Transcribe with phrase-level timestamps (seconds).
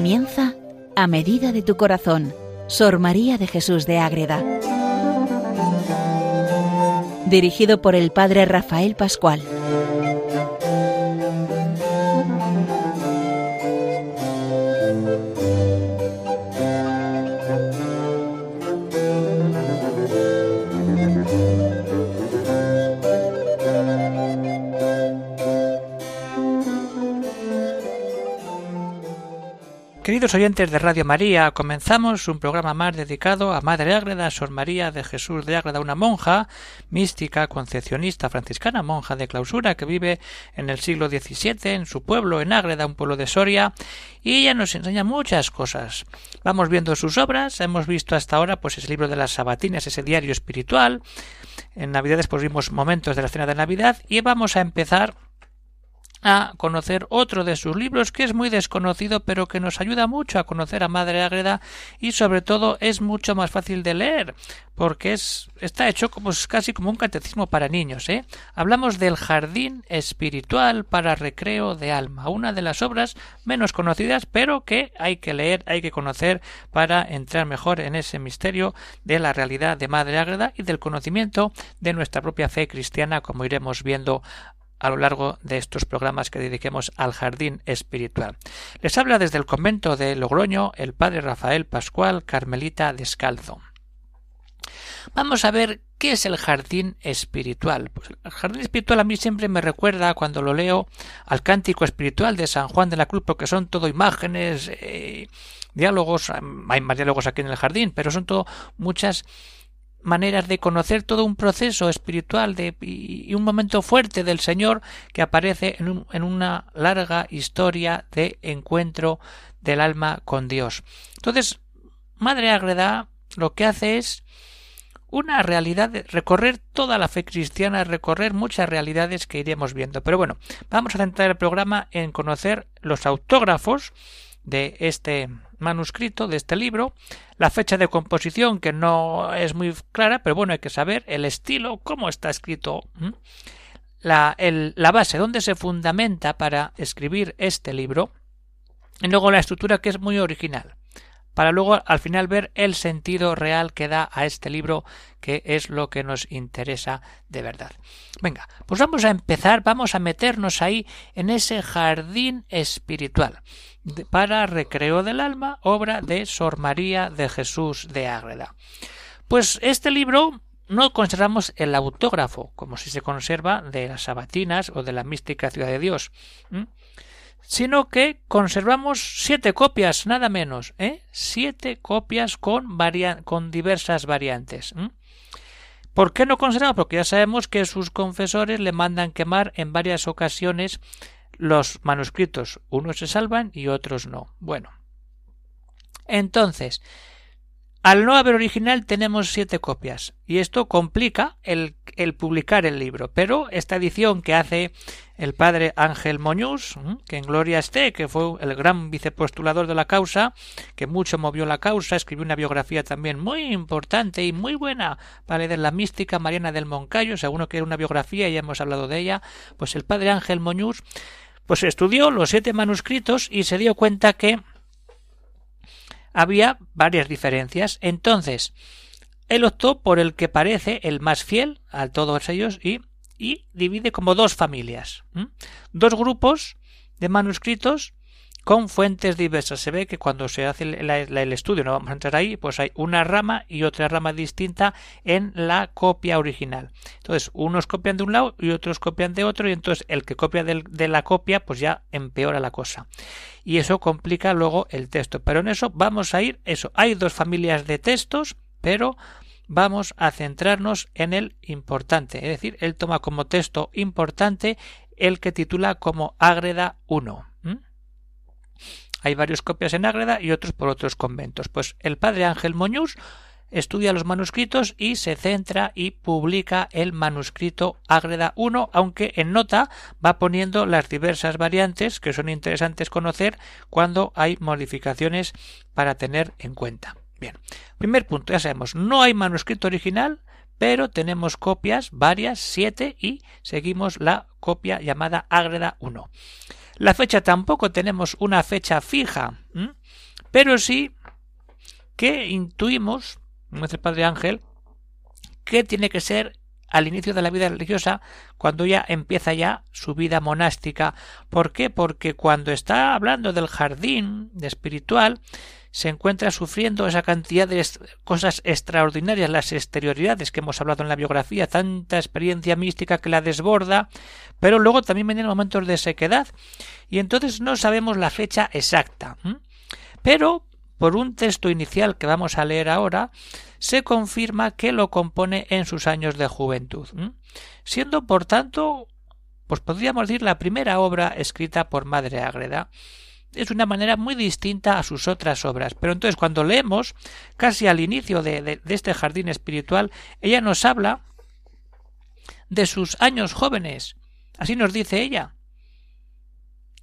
[0.00, 0.54] Comienza
[0.96, 2.32] a medida de tu corazón,
[2.68, 4.42] Sor María de Jesús de Ágreda.
[7.26, 9.42] Dirigido por el Padre Rafael Pascual.
[30.34, 35.02] Oyentes de Radio María, comenzamos un programa más dedicado a Madre Ágreda, Sor María de
[35.02, 36.46] Jesús de Ágreda, una monja
[36.88, 40.20] mística, concepcionista, franciscana, monja de clausura que vive
[40.54, 43.72] en el siglo XVII en su pueblo, en Ágreda, un pueblo de Soria,
[44.22, 46.04] y ella nos enseña muchas cosas.
[46.44, 50.04] Vamos viendo sus obras, hemos visto hasta ahora pues ese libro de las sabatinas, ese
[50.04, 51.02] diario espiritual,
[51.74, 55.14] en Navidades pues vimos momentos de la cena de Navidad y vamos a empezar
[56.22, 60.38] a conocer otro de sus libros que es muy desconocido pero que nos ayuda mucho
[60.38, 61.60] a conocer a Madre Ágreda
[61.98, 64.34] y sobre todo es mucho más fácil de leer
[64.74, 68.24] porque es está hecho como casi como un catecismo para niños, ¿eh?
[68.54, 74.62] Hablamos del Jardín espiritual para recreo de alma, una de las obras menos conocidas, pero
[74.62, 79.32] que hay que leer, hay que conocer para entrar mejor en ese misterio de la
[79.32, 84.22] realidad de Madre Ágreda y del conocimiento de nuestra propia fe cristiana, como iremos viendo
[84.80, 88.36] a lo largo de estos programas que dediquemos al jardín espiritual.
[88.80, 93.60] Les habla desde el convento de Logroño el padre Rafael Pascual Carmelita Descalzo.
[95.14, 97.90] Vamos a ver qué es el jardín espiritual.
[97.90, 100.88] Pues el jardín espiritual a mí siempre me recuerda cuando lo leo
[101.26, 105.28] al cántico espiritual de San Juan de la Cruz, porque son todo imágenes, eh,
[105.74, 109.24] diálogos, hay más diálogos aquí en el jardín, pero son todo muchas
[110.02, 115.22] maneras de conocer todo un proceso espiritual de, y, un momento fuerte del Señor que
[115.22, 119.20] aparece en, en, una larga historia de encuentro
[119.60, 120.82] del alma con Dios.
[121.16, 121.60] Entonces,
[122.16, 124.24] Madre Agreda lo que hace es
[125.10, 130.02] una realidad recorrer toda la fe cristiana, recorrer muchas realidades que iremos viendo.
[130.02, 130.36] Pero bueno,
[130.70, 133.92] vamos a centrar el programa en conocer los autógrafos
[134.50, 135.28] de este
[135.58, 136.94] manuscrito, de este libro,
[137.38, 141.24] la fecha de composición que no es muy clara, pero bueno, hay que saber el
[141.24, 142.82] estilo, cómo está escrito,
[144.00, 148.12] la, la base, dónde se fundamenta para escribir este libro,
[149.00, 150.76] y luego la estructura que es muy original
[151.40, 154.84] para luego al final ver el sentido real que da a este libro
[155.22, 157.70] que es lo que nos interesa de verdad.
[158.20, 163.40] Venga, pues vamos a empezar, vamos a meternos ahí en ese jardín espiritual
[164.10, 168.54] para recreo del alma, obra de Sor María de Jesús de Ágreda.
[169.26, 174.82] Pues este libro no conservamos el autógrafo, como si se conserva de las sabatinas o
[174.82, 176.12] de la mística ciudad de Dios
[177.50, 181.02] sino que conservamos siete copias, nada menos, ¿eh?
[181.10, 182.78] siete copias con,
[183.24, 184.72] con diversas variantes.
[185.92, 186.76] ¿Por qué no conservamos?
[186.76, 190.78] Porque ya sabemos que sus confesores le mandan quemar en varias ocasiones
[191.32, 192.60] los manuscritos.
[192.68, 194.32] Unos se salvan y otros no.
[194.38, 194.70] Bueno.
[196.06, 196.80] Entonces,
[197.82, 203.10] al no haber original tenemos siete copias y esto complica el, el, publicar el libro.
[203.12, 204.72] Pero esta edición que hace
[205.16, 209.86] el padre Ángel Moñús, que en gloria esté, que fue el gran vicepostulador de la
[209.86, 210.34] causa,
[210.76, 215.46] que mucho movió la causa, escribió una biografía también muy importante y muy buena para
[215.46, 218.88] leer la mística Mariana del Moncayo, según que era una biografía y ya hemos hablado
[218.88, 219.22] de ella,
[219.56, 220.82] pues el padre Ángel Moñús
[221.50, 224.38] pues estudió los siete manuscritos y se dio cuenta que
[226.12, 227.78] había varias diferencias.
[227.80, 228.54] Entonces,
[229.28, 232.80] él optó por el que parece el más fiel a todos ellos y,
[233.16, 235.04] y divide como dos familias,
[235.72, 236.56] dos grupos
[236.98, 237.94] de manuscritos
[238.50, 239.60] con fuentes diversas.
[239.60, 242.72] Se ve que cuando se hace el, estudio, no vamos a entrar ahí, pues hay
[242.74, 244.74] una rama y otra rama distinta
[245.04, 246.72] en la copia original.
[246.96, 250.16] Entonces, unos copian de un lado y otros copian de otro, y entonces el que
[250.16, 252.88] copia de la copia, pues ya empeora la cosa.
[253.44, 255.20] Y eso complica luego el texto.
[255.20, 258.96] Pero en eso vamos a ir, eso, hay dos familias de textos, pero
[259.46, 262.18] vamos a centrarnos en el importante.
[262.18, 264.58] Es decir, él toma como texto importante
[264.96, 267.29] el que titula como Ágreda 1.
[269.02, 271.48] Hay varias copias en Ágreda y otros por otros conventos.
[271.48, 272.96] Pues el padre Ángel Moñús
[273.50, 279.70] estudia los manuscritos y se centra y publica el manuscrito Ágreda 1, aunque en nota
[280.04, 285.32] va poniendo las diversas variantes que son interesantes conocer cuando hay modificaciones
[285.74, 286.96] para tener en cuenta.
[287.18, 287.34] Bien,
[287.78, 290.20] primer punto, ya sabemos, no hay manuscrito original,
[290.56, 296.10] pero tenemos copias, varias, siete, y seguimos la copia llamada Ágreda 1.
[296.80, 299.34] La fecha tampoco tenemos una fecha fija,
[300.30, 300.92] pero sí
[301.94, 303.18] que intuimos,
[303.52, 304.40] el Padre Ángel,
[305.44, 306.38] que tiene que ser
[306.70, 308.00] al inicio de la vida religiosa,
[308.38, 310.94] cuando ya empieza ya su vida monástica.
[311.28, 311.68] ¿Por qué?
[311.68, 315.20] Porque cuando está hablando del jardín de espiritual,
[315.72, 317.64] se encuentra sufriendo esa cantidad de
[318.04, 323.20] cosas extraordinarias, las exterioridades que hemos hablado en la biografía, tanta experiencia mística que la
[323.20, 323.88] desborda,
[324.40, 326.26] pero luego también vienen momentos de sequedad,
[326.88, 329.16] y entonces no sabemos la fecha exacta.
[330.02, 330.44] Pero,
[330.78, 333.10] por un texto inicial que vamos a leer ahora,
[333.58, 336.88] se confirma que lo compone en sus años de juventud,
[337.62, 338.88] siendo, por tanto,
[339.46, 342.70] pues podríamos decir la primera obra escrita por Madre Ágreda,
[343.34, 345.74] es una manera muy distinta a sus otras obras.
[345.74, 346.94] Pero entonces cuando leemos,
[347.36, 349.90] casi al inicio de, de, este jardín espiritual,
[350.20, 351.02] ella nos habla
[352.48, 353.96] de sus años jóvenes.
[354.38, 355.34] Así nos dice ella.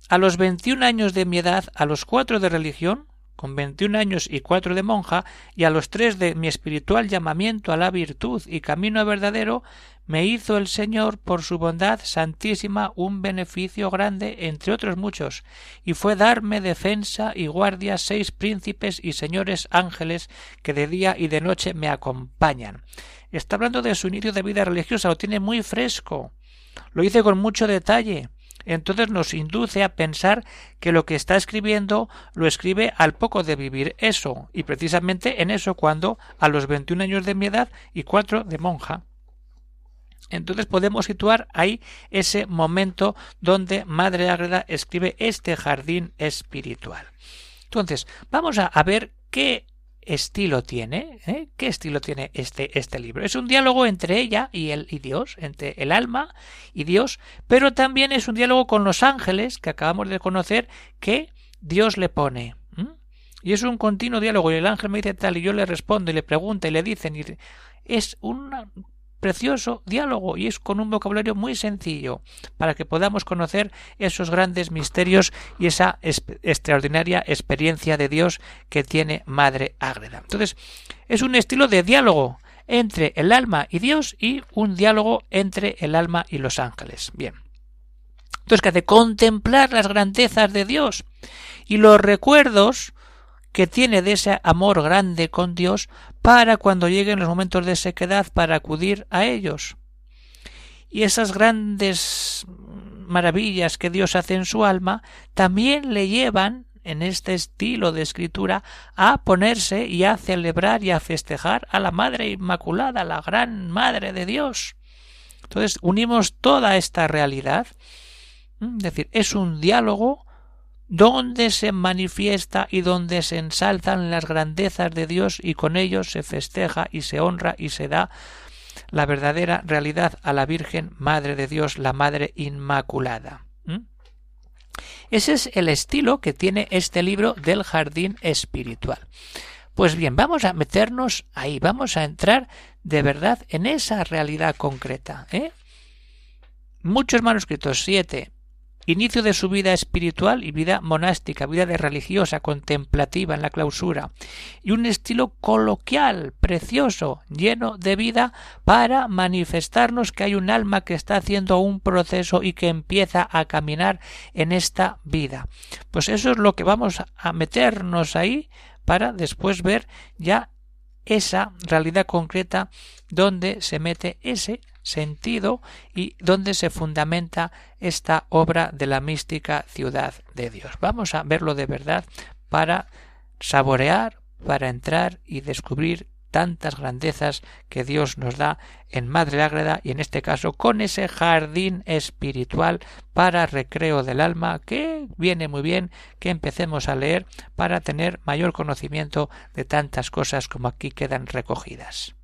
[0.09, 4.27] A los veintiún años de mi edad, a los cuatro de religión, con veintiún años
[4.29, 5.23] y cuatro de monja,
[5.55, 9.63] y a los tres de mi espiritual llamamiento a la virtud y camino verdadero,
[10.07, 15.43] me hizo el Señor por su bondad santísima un beneficio grande entre otros muchos,
[15.85, 20.29] y fue darme defensa y guardia seis príncipes y señores ángeles
[20.63, 22.83] que de día y de noche me acompañan.
[23.31, 26.31] Está hablando de su inicio de vida religiosa, lo tiene muy fresco.
[26.93, 28.29] Lo hice con mucho detalle
[28.67, 30.43] entonces nos induce a pensar
[30.79, 35.51] que lo que está escribiendo lo escribe al poco de vivir eso, y precisamente en
[35.51, 39.03] eso cuando a los veintiún años de mi edad y cuatro de monja.
[40.29, 47.07] Entonces podemos situar ahí ese momento donde Madre Ágreda escribe este jardín espiritual.
[47.65, 49.65] Entonces, vamos a, ver qué
[50.07, 51.19] estilo tiene?
[51.27, 51.49] ¿Eh?
[51.57, 53.23] ¿Qué estilo tiene este, este libro?
[53.23, 56.33] Es un diálogo entre ella y, el, y Dios, entre el alma
[56.73, 60.67] y Dios, pero también es un diálogo con los ángeles que acabamos de conocer
[60.99, 61.29] que
[61.61, 62.55] Dios le pone.
[63.43, 66.11] Y es un continuo diálogo y el ángel me dice tal y yo le respondo
[66.11, 67.23] y le pregunto y le dicen y
[67.85, 68.51] es un
[69.19, 72.21] precioso diálogo y es con un vocabulario muy sencillo
[72.57, 79.23] para que podamos conocer esos grandes misterios y esa extraordinaria experiencia de Dios que tiene
[79.25, 80.19] Madre Ágreda.
[80.19, 80.55] Entonces,
[81.07, 85.95] es un estilo de diálogo entre el alma y Dios y un diálogo entre el
[85.95, 87.11] alma y los ángeles.
[87.15, 87.33] Bien.
[88.39, 91.03] Entonces, que hace contemplar las grandezas de Dios
[91.65, 92.93] y los recuerdos
[93.57, 95.89] que tiene de ese amor grande con Dios
[96.21, 99.77] para cuando lleguen los momentos de sequedad para acudir a ellos.
[100.91, 102.45] Y esas grandes
[103.07, 105.01] maravillas que Dios hace en su alma
[105.33, 108.63] también le llevan en este estilo de escritura
[108.95, 114.13] a ponerse y a celebrar y a festejar a la Madre Inmaculada, la gran Madre
[114.13, 114.75] de Dios.
[115.41, 117.65] Entonces unimos toda esta realidad,
[118.61, 120.26] es decir, es un diálogo
[120.87, 126.23] donde se manifiesta y donde se ensalzan las grandezas de Dios y con ellos se
[126.23, 128.09] festeja y se honra y se da
[128.89, 133.45] la verdadera realidad a la Virgen Madre de Dios, la Madre Inmaculada.
[135.09, 138.99] Ese es el estilo que tiene este libro del jardín espiritual.
[139.73, 142.47] Pues bien, vamos a meternos ahí, vamos a entrar
[142.83, 145.27] de verdad en esa realidad concreta.
[145.31, 145.51] ¿eh?
[146.83, 148.31] Muchos manuscritos, siete,
[148.87, 154.11] inicio de su vida espiritual y vida monástica, vida de religiosa, contemplativa en la clausura,
[154.63, 160.93] y un estilo coloquial, precioso, lleno de vida, para manifestarnos que hay un alma que
[160.93, 163.99] está haciendo un proceso y que empieza a caminar
[164.33, 165.47] en esta vida.
[165.91, 168.49] Pues eso es lo que vamos a meternos ahí
[168.85, 169.85] para después ver
[170.17, 170.49] ya
[171.03, 172.69] esa realidad concreta
[173.09, 175.61] donde se mete ese sentido
[175.93, 180.71] y donde se fundamenta esta obra de la mística ciudad de Dios.
[180.79, 182.05] Vamos a verlo de verdad
[182.49, 182.87] para
[183.39, 189.91] saborear, para entrar y descubrir tantas grandezas que Dios nos da en Madre Ágreda y
[189.91, 192.79] en este caso con ese jardín espiritual
[193.13, 197.25] para recreo del alma que viene muy bien que empecemos a leer
[197.55, 202.16] para tener mayor conocimiento de tantas cosas como aquí quedan recogidas.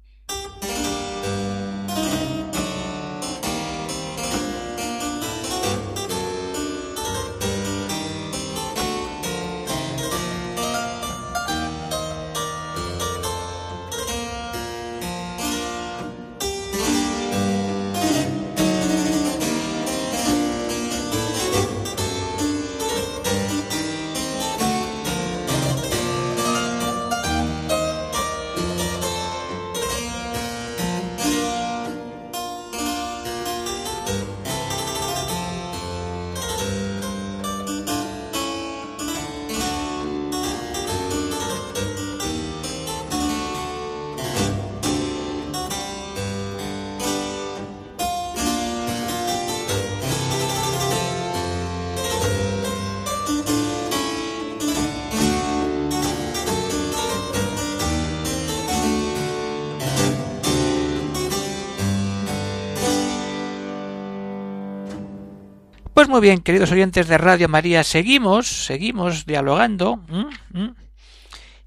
[66.04, 70.02] Pues muy bien, queridos oyentes de Radio María, seguimos, seguimos dialogando.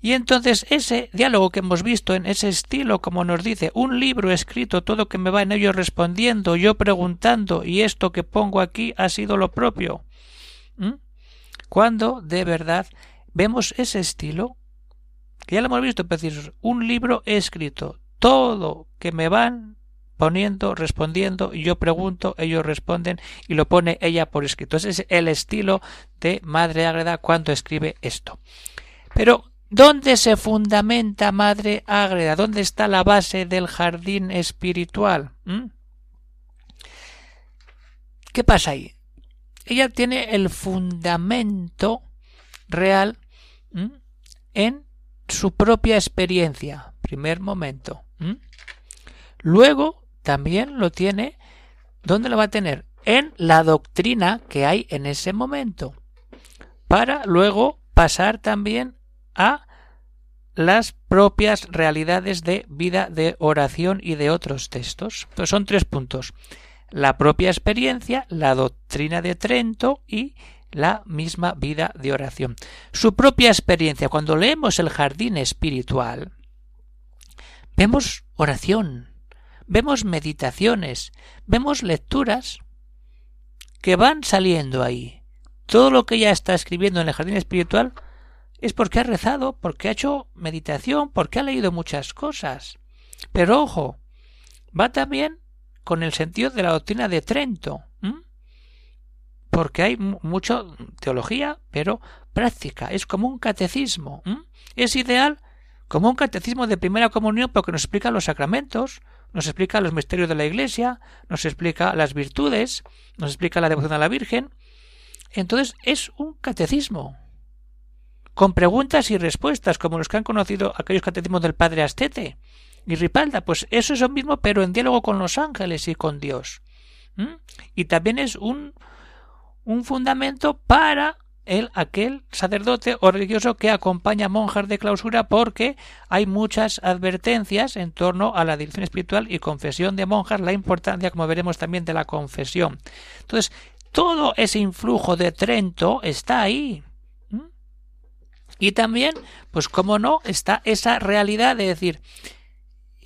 [0.02, 4.30] Y entonces ese diálogo que hemos visto en ese estilo, como nos dice, un libro
[4.30, 8.92] escrito, todo que me va en ello respondiendo, yo preguntando, y esto que pongo aquí
[8.98, 10.04] ha sido lo propio.
[11.70, 12.86] Cuando de verdad
[13.32, 14.58] vemos ese estilo,
[15.46, 19.75] que ya lo hemos visto, precisos, un libro escrito, todo que me van
[20.16, 24.76] poniendo, respondiendo, yo pregunto, ellos responden y lo pone ella por escrito.
[24.76, 25.80] Ese es el estilo
[26.20, 28.38] de Madre Ágreda cuando escribe esto.
[29.14, 32.36] Pero, ¿dónde se fundamenta Madre Ágreda?
[32.36, 35.32] ¿Dónde está la base del jardín espiritual?
[35.44, 35.66] ¿Mm?
[38.32, 38.94] ¿Qué pasa ahí?
[39.64, 42.02] Ella tiene el fundamento
[42.68, 43.18] real
[44.54, 44.84] en
[45.28, 48.04] su propia experiencia, primer momento.
[49.40, 51.38] Luego también lo tiene,
[52.02, 52.84] ¿dónde lo va a tener?
[53.04, 55.94] En la doctrina que hay en ese momento,
[56.88, 58.96] para luego pasar también
[59.36, 59.68] a
[60.56, 65.28] las propias realidades de vida de oración y de otros textos.
[65.36, 66.32] Pues son tres puntos.
[66.90, 70.34] La propia experiencia, la doctrina de Trento y
[70.72, 72.56] la misma vida de oración.
[72.92, 74.08] Su propia experiencia.
[74.08, 76.32] Cuando leemos el jardín espiritual,
[77.76, 79.15] vemos oración,
[79.66, 81.12] vemos meditaciones,
[81.46, 82.58] vemos lecturas
[83.80, 85.22] que van saliendo ahí.
[85.66, 87.92] Todo lo que ella está escribiendo en el jardín espiritual
[88.58, 92.78] es porque ha rezado, porque ha hecho meditación, porque ha leído muchas cosas.
[93.32, 93.98] Pero ojo,
[94.78, 95.40] va también
[95.84, 97.82] con el sentido de la doctrina de Trento,
[99.50, 100.64] porque hay mucha
[101.00, 102.00] teología, pero
[102.32, 104.22] práctica, es como un catecismo.
[104.74, 105.38] Es ideal
[105.88, 109.00] como un catecismo de primera comunión porque nos explica los sacramentos,
[109.36, 112.84] nos explica los misterios de la Iglesia, nos explica las virtudes,
[113.18, 114.48] nos explica la devoción a la Virgen.
[115.30, 117.18] Entonces es un catecismo,
[118.32, 122.38] con preguntas y respuestas, como los que han conocido aquellos catecismos del Padre Astete
[122.86, 123.42] y Ripalda.
[123.42, 126.62] Pues eso es lo mismo, pero en diálogo con los ángeles y con Dios.
[127.74, 128.72] Y también es un,
[129.64, 135.76] un fundamento para el aquel sacerdote o religioso que acompaña monjas de clausura porque
[136.08, 141.10] hay muchas advertencias en torno a la dirección espiritual y confesión de monjas, la importancia,
[141.10, 142.78] como veremos también, de la confesión.
[143.20, 143.52] Entonces,
[143.92, 146.82] todo ese influjo de Trento está ahí.
[148.58, 149.14] Y también,
[149.50, 152.00] pues como no, está esa realidad de decir,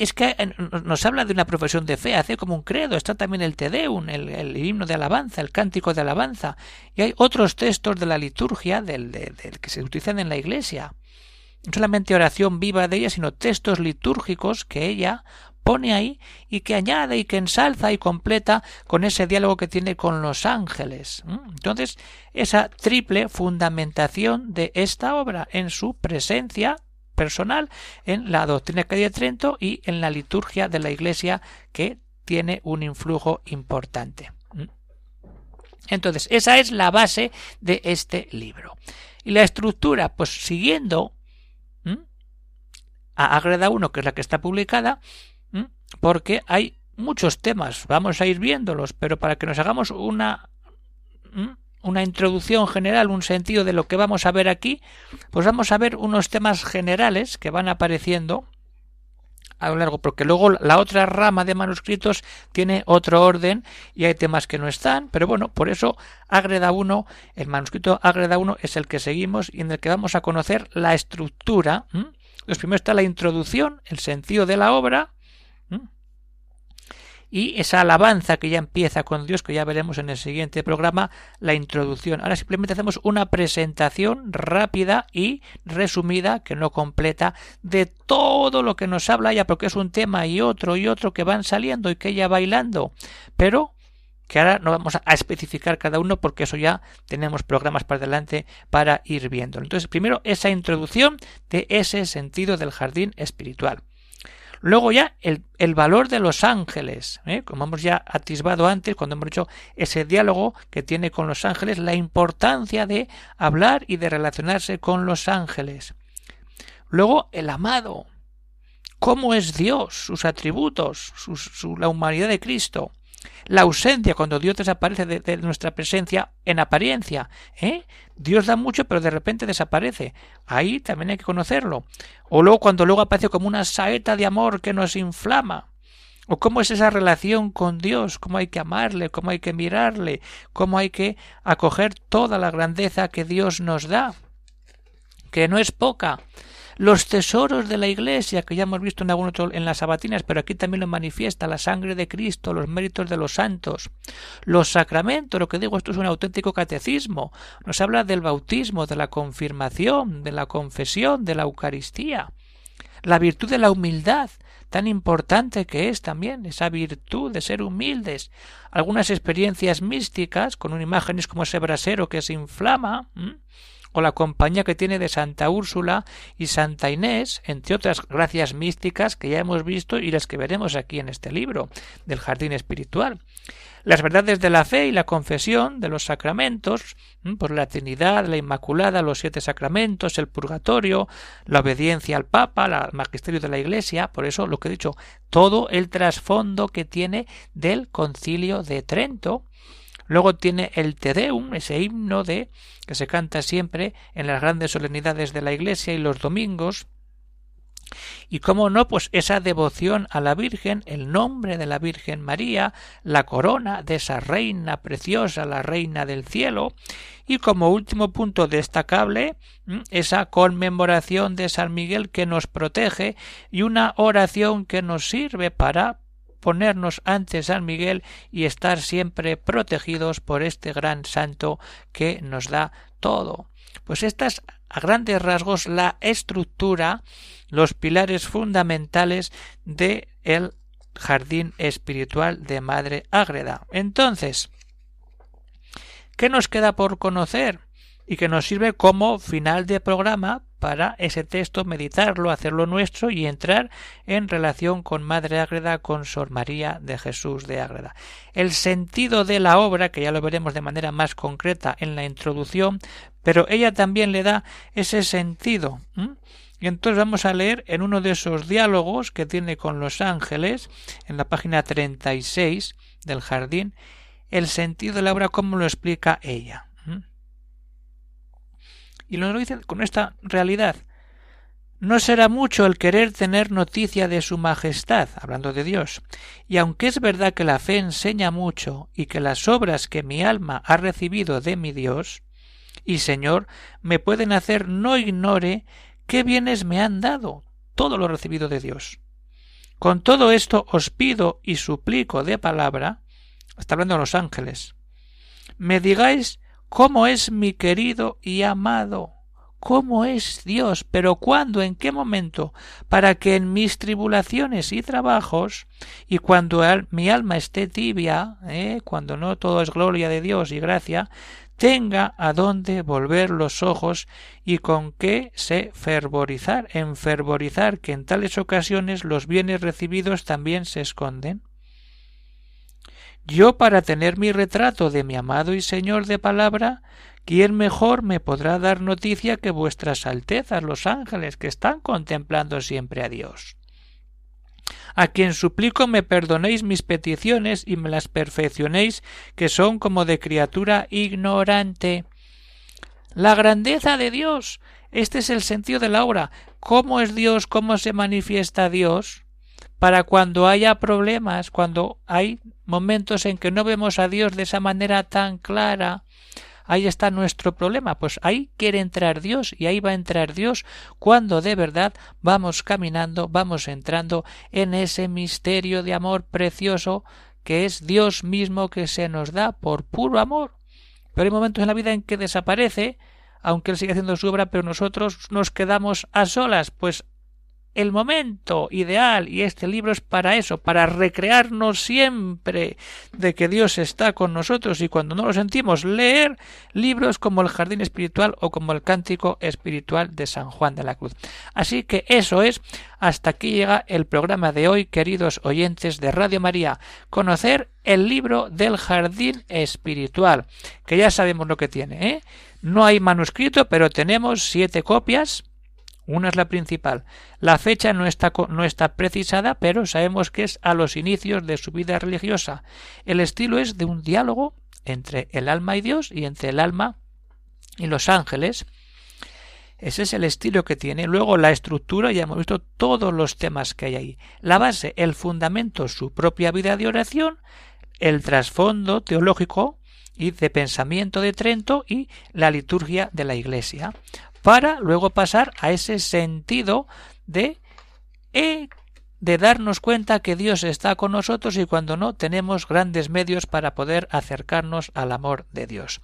[0.01, 0.55] es que eh,
[0.85, 3.69] nos habla de una profesión de fe, hace como un credo, está también el Te
[3.69, 6.57] Deum, el, himno de alabanza, el cántico de alabanza,
[6.95, 9.11] y hay otros textos de la liturgia del,
[9.61, 10.95] que se utilizan en la iglesia.
[11.67, 15.23] No solamente oración viva de ella, sino textos litúrgicos que ella
[15.63, 19.97] pone ahí y que añade y que ensalza y completa con ese diálogo que tiene
[19.97, 21.23] con los ángeles.
[21.29, 21.99] Entonces,
[22.33, 26.77] esa triple fundamentación de esta obra en su presencia
[27.21, 27.69] personal
[28.07, 32.63] en la doctrina que de Trento y en la liturgia de la Iglesia que tiene
[32.65, 34.33] un influjo importante.
[34.55, 34.65] ¿Mm?
[35.89, 38.75] Entonces, esa es la base de este libro.
[39.23, 41.13] Y la estructura, pues siguiendo
[43.17, 45.01] a Agreda 1, que es la que está publicada,
[46.01, 50.49] porque hay muchos temas, vamos a ir viéndolos, pero para que nos hagamos una
[51.83, 54.81] una introducción general, un sentido de lo que vamos a ver aquí,
[55.31, 58.45] pues vamos a ver unos temas generales que van apareciendo
[59.61, 63.63] a lo largo, porque luego la otra rama de manuscritos tiene otro orden
[63.95, 67.07] y hay temas que no están, pero bueno, por eso Agreda 1,
[67.37, 70.71] el manuscrito Agreda 1 es el que seguimos y en el que vamos a conocer
[70.73, 71.85] la estructura.
[72.47, 75.11] Pues primero está la introducción, el sentido de la obra,
[77.31, 81.11] y esa alabanza que ya empieza con Dios, que ya veremos en el siguiente programa,
[81.39, 82.21] la introducción.
[82.21, 88.87] Ahora simplemente hacemos una presentación rápida y resumida, que no completa, de todo lo que
[88.87, 91.97] nos habla ya, porque es un tema y otro y otro que van saliendo y
[91.97, 92.93] que ella bailando.
[93.37, 93.75] Pero
[94.31, 98.47] que ahora no vamos a especificar cada uno porque eso ya tenemos programas para adelante
[98.71, 99.59] para ir viendo.
[99.59, 101.17] Entonces, primero esa introducción
[101.51, 103.83] de ese sentido del jardín espiritual.
[104.61, 107.43] Luego ya el, el valor de los ángeles, ¿eh?
[107.43, 111.79] como hemos ya atisbado antes cuando hemos hecho ese diálogo que tiene con los ángeles,
[111.79, 115.95] la importancia de hablar y de relacionarse con los ángeles.
[116.91, 118.07] Luego el amado,
[118.99, 122.93] cómo es Dios, sus atributos, su, la humanidad de Cristo
[123.47, 127.29] la ausencia, cuando Dios desaparece de, nuestra presencia en apariencia.
[127.61, 127.85] ¿eh?
[128.17, 130.15] Dios da mucho, pero de repente desaparece.
[130.47, 131.85] Ahí también hay que conocerlo.
[132.29, 135.67] O luego cuando luego aparece como una saeta de amor que nos inflama.
[136.29, 140.21] o cómo es esa relación con Dios, cómo hay que amarle, cómo hay que mirarle,
[140.53, 144.15] cómo hay que acoger toda la grandeza que Dios nos da,
[145.33, 146.21] que no es poca,
[146.81, 150.23] los tesoros de la Iglesia, que ya hemos visto en algún otro en las sabatinas,
[150.23, 153.91] pero aquí también lo manifiesta, la sangre de Cristo, los méritos de los santos,
[154.45, 157.35] los sacramentos, lo que digo, esto es un auténtico catecismo,
[157.67, 162.33] nos habla del bautismo, de la confirmación, de la confesión, de la Eucaristía,
[163.03, 164.31] la virtud de la humildad,
[164.71, 168.31] tan importante que es también esa virtud de ser humildes,
[168.71, 173.11] algunas experiencias místicas con imágenes como ese brasero que se inflama,
[173.93, 176.05] o la compañía que tiene de Santa Úrsula
[176.37, 180.77] y Santa Inés, entre otras gracias místicas que ya hemos visto y las que veremos
[180.77, 181.69] aquí en este libro
[182.07, 183.21] del jardín espiritual.
[183.83, 186.97] Las verdades de la fe y la confesión de los sacramentos,
[187.39, 191.09] por la Trinidad, la Inmaculada, los siete sacramentos, el purgatorio,
[191.47, 194.97] la obediencia al Papa, el magisterio de la Iglesia, por eso lo que he dicho,
[195.31, 199.45] todo el trasfondo que tiene del concilio de Trento,
[200.11, 202.51] Luego tiene el Te Deum, ese himno de
[202.85, 206.89] que se canta siempre en las grandes solemnidades de la Iglesia y los domingos.
[208.29, 212.75] Y cómo no, pues esa devoción a la Virgen, el nombre de la Virgen María,
[213.05, 216.75] la corona de esa reina preciosa, la reina del cielo,
[217.25, 219.37] y como último punto destacable,
[219.91, 223.15] esa conmemoración de San Miguel que nos protege
[223.53, 226.00] y una oración que nos sirve para
[226.41, 231.59] ponernos ante San Miguel y estar siempre protegidos por este gran santo
[231.93, 233.51] que nos da todo.
[233.85, 237.03] Pues estas a grandes rasgos la estructura,
[237.49, 239.33] los pilares fundamentales
[239.65, 240.55] de el
[240.95, 243.67] jardín espiritual de Madre Ágreda.
[243.73, 244.51] Entonces,
[246.17, 247.61] ¿qué nos queda por conocer?
[248.11, 253.25] Y que nos sirve como final de programa para ese texto meditarlo, hacerlo nuestro y
[253.25, 253.71] entrar
[254.05, 257.95] en relación con Madre Ágreda, con Sor María de Jesús de Ágreda.
[258.33, 262.05] El sentido de la obra, que ya lo veremos de manera más concreta en la
[262.05, 262.81] introducción,
[263.23, 264.43] pero ella también le da
[264.75, 265.79] ese sentido.
[266.59, 270.69] Y entonces vamos a leer en uno de esos diálogos que tiene con los ángeles,
[271.07, 273.73] en la página 36 del jardín,
[274.33, 276.70] el sentido de la obra, como lo explica ella.
[279.11, 280.77] Y lo dice con esta realidad.
[281.81, 286.01] No será mucho el querer tener noticia de su majestad, hablando de Dios.
[286.47, 290.23] Y aunque es verdad que la fe enseña mucho y que las obras que mi
[290.23, 292.23] alma ha recibido de mi Dios
[292.85, 293.49] y Señor
[293.83, 295.65] me pueden hacer no ignore
[296.07, 297.45] qué bienes me han dado,
[297.75, 299.01] todo lo recibido de Dios.
[299.79, 303.01] Con todo esto os pido y suplico de palabra,
[303.59, 304.77] está hablando a los ángeles,
[305.57, 309.13] me digáis cómo es mi querido y amado,
[309.59, 312.55] cómo es Dios, pero cuándo, en qué momento,
[312.89, 315.67] para que en mis tribulaciones y trabajos,
[316.07, 318.81] y cuando mi alma esté tibia, ¿eh?
[318.85, 321.11] cuando no todo es gloria de Dios y gracia,
[321.57, 324.07] tenga a dónde volver los ojos
[324.45, 330.81] y con qué se fervorizar, enfervorizar que en tales ocasiones los bienes recibidos también se
[330.81, 331.43] esconden.
[333.27, 336.83] Yo para tener mi retrato de mi amado y señor de palabra,
[337.25, 343.03] ¿quién mejor me podrá dar noticia que vuestras altezas los ángeles que están contemplando siempre
[343.03, 343.57] a Dios?
[344.95, 349.03] a quien suplico me perdonéis mis peticiones y me las perfeccionéis,
[349.35, 352.05] que son como de criatura ignorante.
[353.15, 354.61] La grandeza de Dios.
[354.93, 356.31] Este es el sentido de la obra.
[356.59, 357.47] ¿Cómo es Dios?
[357.47, 359.25] ¿Cómo se manifiesta Dios?
[359.81, 364.61] Para cuando haya problemas, cuando hay momentos en que no vemos a Dios de esa
[364.61, 366.05] manera tan clara,
[366.67, 367.99] ahí está nuestro problema.
[367.99, 370.67] Pues ahí quiere entrar Dios y ahí va a entrar Dios
[370.99, 377.03] cuando de verdad vamos caminando, vamos entrando en ese misterio de amor precioso
[377.43, 380.53] que es Dios mismo que se nos da por puro amor.
[381.15, 382.99] Pero hay momentos en la vida en que desaparece,
[383.41, 387.07] aunque Él sigue haciendo su obra, pero nosotros nos quedamos a solas, pues
[387.75, 392.77] el momento ideal y este libro es para eso, para recrearnos siempre
[393.13, 396.37] de que Dios está con nosotros y cuando no lo sentimos leer
[396.73, 400.97] libros como el Jardín Espiritual o como el Cántico Espiritual de San Juan de la
[400.97, 401.13] Cruz.
[401.55, 402.61] Así que eso es,
[402.99, 408.51] hasta aquí llega el programa de hoy, queridos oyentes de Radio María, conocer el libro
[408.51, 410.47] del Jardín Espiritual,
[410.87, 412.23] que ya sabemos lo que tiene, ¿eh?
[412.63, 415.45] No hay manuscrito, pero tenemos siete copias
[416.17, 417.05] una es la principal.
[417.39, 421.57] La fecha no está, no está precisada, pero sabemos que es a los inicios de
[421.57, 422.63] su vida religiosa.
[423.05, 426.99] El estilo es de un diálogo entre el alma y Dios y entre el alma
[427.79, 428.67] y los ángeles.
[429.79, 431.07] Ese es el estilo que tiene.
[431.07, 434.19] Luego la estructura, ya hemos visto todos los temas que hay ahí.
[434.41, 437.39] La base, el fundamento, su propia vida de oración,
[437.99, 439.79] el trasfondo teológico
[440.15, 443.95] y de pensamiento de Trento y la liturgia de la Iglesia,
[444.43, 446.87] para luego pasar a ese sentido
[447.27, 447.61] de
[448.33, 448.69] e,
[449.21, 453.75] de darnos cuenta que Dios está con nosotros y cuando no tenemos grandes medios para
[453.75, 456.01] poder acercarnos al amor de Dios.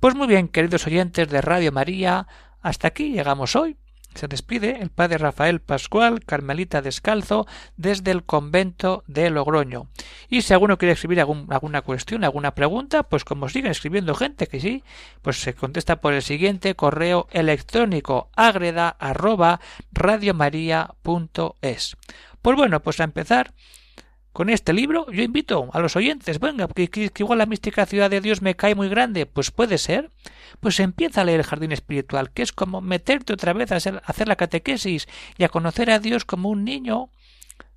[0.00, 2.26] Pues muy bien, queridos oyentes de Radio María,
[2.62, 3.76] hasta aquí llegamos hoy.
[4.14, 9.88] Se despide el padre Rafael Pascual, Carmelita Descalzo, desde el convento de Logroño.
[10.28, 14.60] Y si alguno quiere escribir alguna cuestión, alguna pregunta, pues como siga escribiendo gente que
[14.60, 14.84] sí,
[15.22, 19.60] pues se contesta por el siguiente correo electrónico agreda arroba
[19.92, 21.96] radiomaria.es.
[22.40, 23.52] Pues bueno, pues a empezar
[24.34, 28.20] con este libro, yo invito a los oyentes, venga, que, igual la mística ciudad de
[28.20, 30.10] Dios me cae muy grande, pues puede ser,
[30.58, 33.94] pues empieza a leer el jardín espiritual, que es como meterte otra vez a hacer,
[33.94, 35.06] a hacer la catequesis
[35.38, 37.10] y a conocer a Dios como un niño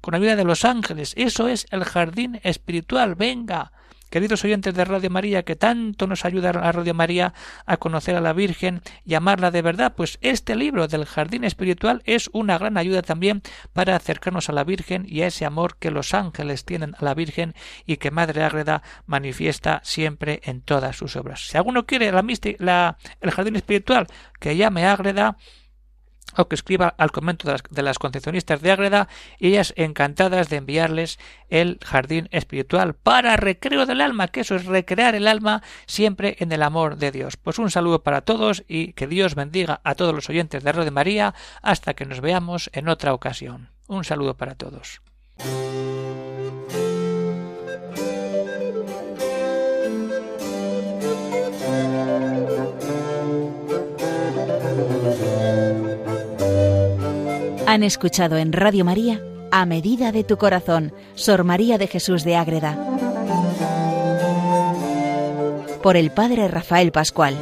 [0.01, 1.13] con la vida de los ángeles.
[1.15, 3.71] Eso es el jardín espiritual, venga,
[4.09, 7.33] Queridos oyentes de Radio María, que tanto nos ayuda a Radio María
[7.65, 12.01] a conocer a la Virgen y amarla de verdad, pues este libro del Jardín Espiritual
[12.05, 13.41] es una gran ayuda también
[13.73, 17.13] para acercarnos a la Virgen y a ese amor que los ángeles tienen a la
[17.13, 17.53] Virgen
[17.85, 21.47] y que Madre Ágreda manifiesta siempre en todas sus obras.
[21.47, 22.23] Si alguno quiere la,
[22.59, 24.07] la el Jardín Espiritual,
[24.39, 25.37] que llame Ágreda
[26.35, 29.07] o que escriba al convento de las, concepcionistas de Ágreda
[29.39, 34.65] y ellas encantadas de enviarles el jardín espiritual para recreo del alma, que eso es
[34.65, 37.37] recrear el alma siempre en el amor de Dios.
[37.37, 40.91] Pues un saludo para todos y que Dios bendiga a todos los oyentes de Radio
[40.91, 43.69] María hasta que nos veamos en otra ocasión.
[43.87, 45.01] Un saludo para todos.
[57.77, 62.35] Han escuchado en Radio María A Medida de tu Corazón, Sor María de Jesús de
[62.35, 62.75] Ágreda.
[65.83, 67.37] Por el Padre Rafael Pascual.